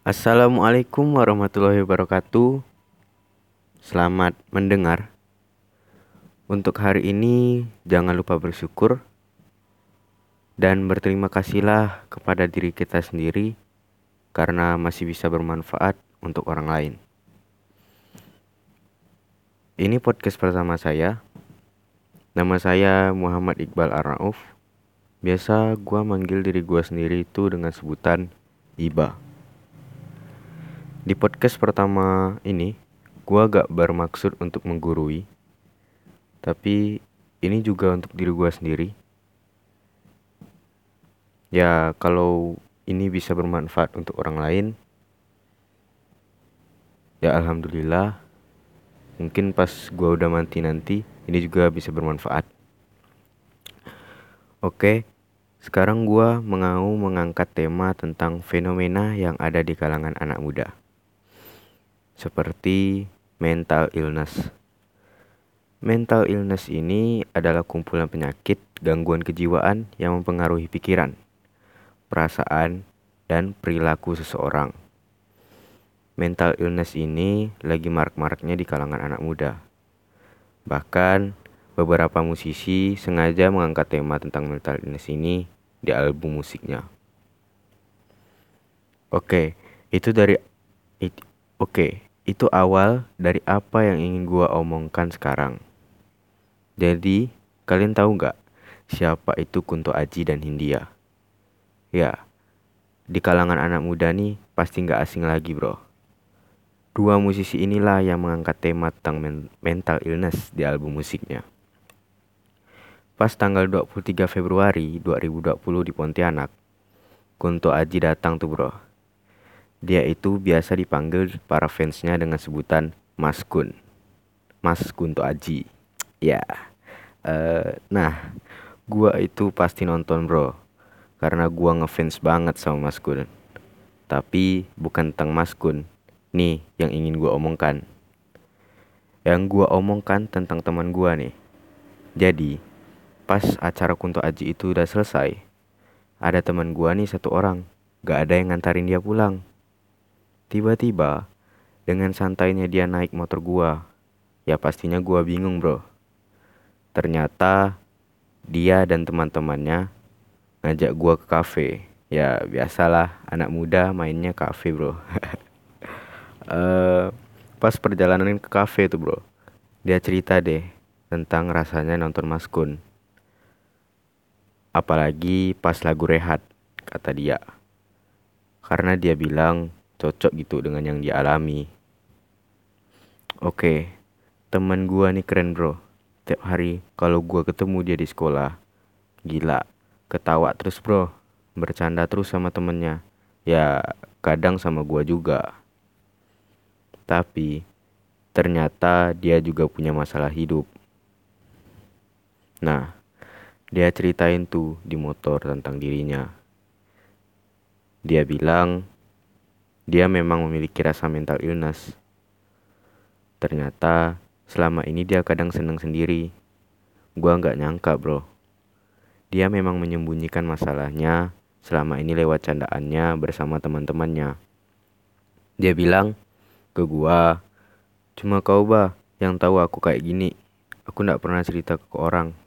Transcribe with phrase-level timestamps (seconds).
[0.00, 2.64] Assalamualaikum warahmatullahi wabarakatuh.
[3.84, 5.12] Selamat mendengar.
[6.48, 9.04] Untuk hari ini, jangan lupa bersyukur
[10.56, 13.60] dan berterima kasihlah kepada diri kita sendiri
[14.32, 16.92] karena masih bisa bermanfaat untuk orang lain.
[19.76, 21.20] Ini podcast pertama saya.
[22.32, 24.40] Nama saya Muhammad Iqbal Arnauf.
[25.20, 28.32] Biasa gua manggil diri gua sendiri itu dengan sebutan
[28.80, 29.29] Iba.
[31.00, 32.76] Di podcast pertama ini,
[33.24, 35.24] gua gak bermaksud untuk menggurui,
[36.44, 37.00] tapi
[37.40, 38.92] ini juga untuk diri gua sendiri.
[41.48, 44.66] Ya, kalau ini bisa bermanfaat untuk orang lain,
[47.24, 48.20] ya alhamdulillah.
[49.16, 52.44] Mungkin pas gua udah mati nanti, ini juga bisa bermanfaat.
[54.60, 55.08] Oke,
[55.64, 60.76] sekarang gua mau mengangkat tema tentang fenomena yang ada di kalangan anak muda
[62.20, 63.08] seperti
[63.40, 64.52] mental illness.
[65.80, 71.16] Mental illness ini adalah kumpulan penyakit gangguan kejiwaan yang mempengaruhi pikiran,
[72.12, 72.84] perasaan,
[73.24, 74.76] dan perilaku seseorang.
[76.20, 79.56] Mental illness ini lagi marak-maraknya di kalangan anak muda.
[80.68, 81.32] Bahkan
[81.72, 85.48] beberapa musisi sengaja mengangkat tema tentang mental illness ini
[85.80, 86.84] di album musiknya.
[89.08, 89.56] Oke,
[89.88, 90.36] itu dari
[91.60, 95.58] Oke, itu awal dari apa yang ingin gua omongkan sekarang.
[96.76, 97.32] Jadi,
[97.64, 98.36] kalian tahu nggak
[98.90, 100.92] siapa itu Kunto Aji dan Hindia?
[101.92, 102.24] Ya,
[103.08, 105.80] di kalangan anak muda nih pasti nggak asing lagi bro.
[106.92, 111.46] Dua musisi inilah yang mengangkat tema tentang men mental illness di album musiknya.
[113.16, 116.50] Pas tanggal 23 Februari 2020 di Pontianak,
[117.36, 118.89] Kunto Aji datang tuh bro
[119.80, 123.72] dia itu biasa dipanggil para fansnya dengan sebutan Mas Kun.
[124.60, 125.64] Mas Kunto Aji.
[126.20, 126.44] Ya.
[127.24, 128.36] Uh, nah,
[128.84, 130.52] gua itu pasti nonton, Bro.
[131.16, 133.24] Karena gua ngefans banget sama Mas Kun.
[134.04, 135.88] Tapi bukan tentang Mas Kun.
[136.36, 137.88] Nih yang ingin gua omongkan.
[139.24, 141.32] Yang gua omongkan tentang teman gua nih.
[142.12, 142.60] Jadi,
[143.24, 145.38] pas acara Kunto Aji itu udah selesai,
[146.20, 147.62] ada teman gua nih satu orang,
[148.02, 149.46] gak ada yang ngantarin dia pulang.
[150.50, 151.30] Tiba-tiba,
[151.86, 153.86] dengan santainya dia naik motor gua.
[154.42, 155.78] Ya pastinya gua bingung bro.
[156.90, 157.78] Ternyata
[158.42, 159.94] dia dan teman-temannya
[160.66, 161.68] ngajak gua ke kafe.
[162.10, 164.98] Ya biasalah anak muda mainnya kafe bro.
[166.50, 167.14] uh,
[167.62, 169.18] pas perjalanan ke kafe tuh bro,
[169.86, 170.66] dia cerita deh
[171.06, 172.82] tentang rasanya nonton Mas Kun.
[174.74, 176.42] Apalagi pas lagu rehat,
[176.82, 177.38] kata dia.
[178.66, 181.68] Karena dia bilang cocok gitu dengan yang dia alami.
[183.44, 183.92] Oke,
[184.48, 185.76] teman gua nih keren bro.
[186.24, 188.56] Tiap hari kalau gua ketemu dia di sekolah,
[189.20, 189.60] gila,
[190.08, 191.12] ketawa terus bro,
[191.52, 193.04] bercanda terus sama temennya.
[193.44, 193.84] Ya
[194.24, 195.52] kadang sama gua juga.
[197.04, 197.60] Tapi
[198.32, 200.64] ternyata dia juga punya masalah hidup.
[202.60, 202.92] Nah,
[203.72, 206.28] dia ceritain tuh di motor tentang dirinya.
[208.04, 208.84] Dia bilang
[209.90, 211.98] dia memang memiliki rasa mental illness.
[213.42, 216.30] Ternyata selama ini dia kadang seneng sendiri.
[217.18, 218.22] Gua nggak nyangka bro.
[219.34, 221.34] Dia memang menyembunyikan masalahnya
[221.66, 224.38] selama ini lewat candaannya bersama teman-temannya.
[225.58, 226.14] Dia bilang
[226.70, 227.42] ke gua,
[228.14, 230.38] cuma kau bah yang tahu aku kayak gini.
[230.86, 232.38] Aku nggak pernah cerita ke orang.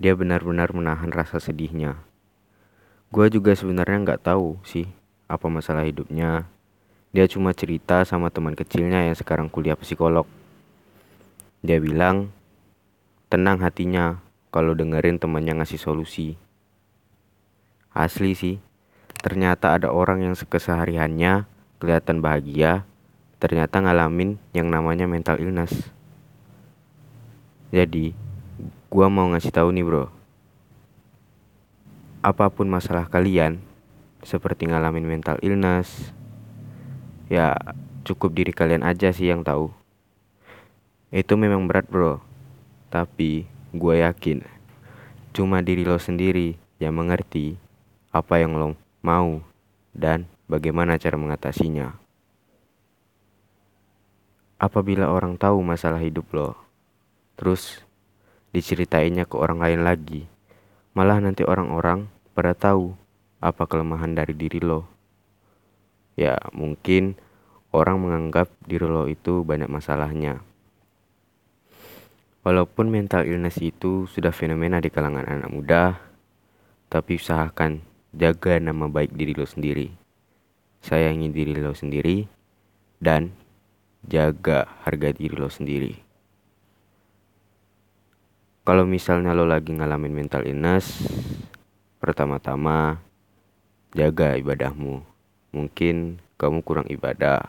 [0.00, 2.00] Dia benar-benar menahan rasa sedihnya.
[3.12, 4.88] Gua juga sebenarnya nggak tahu sih
[5.26, 6.46] apa masalah hidupnya.
[7.10, 10.26] Dia cuma cerita sama teman kecilnya yang sekarang kuliah psikolog.
[11.62, 12.30] Dia bilang,
[13.26, 14.22] tenang hatinya
[14.54, 16.38] kalau dengerin temannya ngasih solusi.
[17.90, 18.56] Asli sih,
[19.18, 21.48] ternyata ada orang yang kesehariannya
[21.80, 22.84] kelihatan bahagia,
[23.40, 25.72] ternyata ngalamin yang namanya mental illness.
[27.72, 28.12] Jadi,
[28.92, 30.06] gua mau ngasih tahu nih bro,
[32.22, 33.58] apa pun masalah kalian,
[34.26, 36.10] seperti ngalamin mental illness.
[37.30, 37.54] Ya,
[38.02, 39.70] cukup diri kalian aja sih yang tahu.
[41.14, 42.18] Itu memang berat, Bro.
[42.90, 44.56] Tapi gue yakin
[45.36, 47.60] cuma diri lo sendiri yang mengerti
[48.08, 48.72] apa yang lo
[49.04, 49.44] mau
[49.92, 51.92] dan bagaimana cara mengatasinya.
[54.56, 56.56] Apabila orang tahu masalah hidup lo,
[57.36, 57.84] terus
[58.56, 60.24] diceritainnya ke orang lain lagi,
[60.96, 62.96] malah nanti orang-orang pada tahu
[63.46, 64.90] apa kelemahan dari diri lo.
[66.18, 67.14] ya mungkin
[67.70, 70.42] orang menganggap diri lo itu banyak masalahnya.
[72.42, 75.98] Walaupun mental illness itu sudah fenomena di kalangan anak muda,
[76.90, 77.82] tapi usahakan
[78.14, 79.92] jaga nama baik diri lo sendiri.
[80.80, 82.24] Sayangi diri lo sendiri
[83.02, 83.34] dan
[84.06, 85.92] jaga harga diri lo sendiri.
[88.66, 91.06] Kalau misalnya lo lagi ngalamin mental illness,
[92.02, 93.05] pertama-tama
[93.92, 95.04] jaga ibadahmu.
[95.54, 97.46] Mungkin kamu kurang ibadah.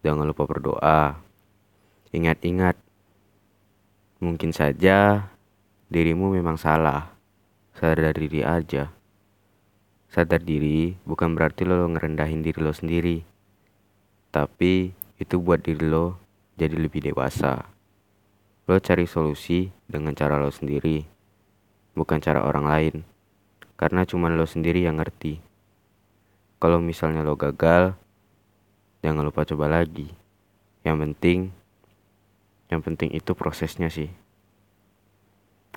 [0.00, 1.20] Jangan lupa berdoa.
[2.10, 2.74] Ingat-ingat,
[4.18, 5.28] mungkin saja
[5.92, 7.12] dirimu memang salah.
[7.76, 8.90] Sadar diri aja.
[10.10, 13.22] Sadar diri bukan berarti lo ngerendahin diri lo sendiri.
[14.34, 14.90] Tapi
[15.20, 16.18] itu buat diri lo
[16.58, 17.70] jadi lebih dewasa.
[18.66, 21.02] Lo cari solusi dengan cara lo sendiri,
[21.94, 22.96] bukan cara orang lain.
[23.80, 25.40] Karena cuma lo sendiri yang ngerti.
[26.60, 27.96] Kalau misalnya lo gagal,
[29.00, 30.12] jangan lupa coba lagi.
[30.84, 31.38] Yang penting,
[32.68, 34.12] yang penting itu prosesnya sih.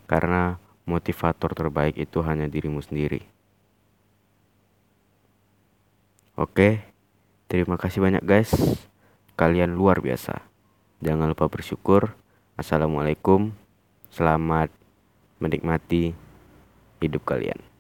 [0.04, 3.24] Karena motivator terbaik itu hanya dirimu sendiri.
[6.36, 6.84] Oke,
[7.48, 8.52] terima kasih banyak guys.
[9.40, 10.44] Kalian luar biasa.
[11.00, 12.12] Jangan lupa bersyukur.
[12.60, 13.56] Assalamualaikum.
[14.12, 14.68] Selamat
[15.40, 16.12] menikmati
[17.00, 17.73] hidup kalian.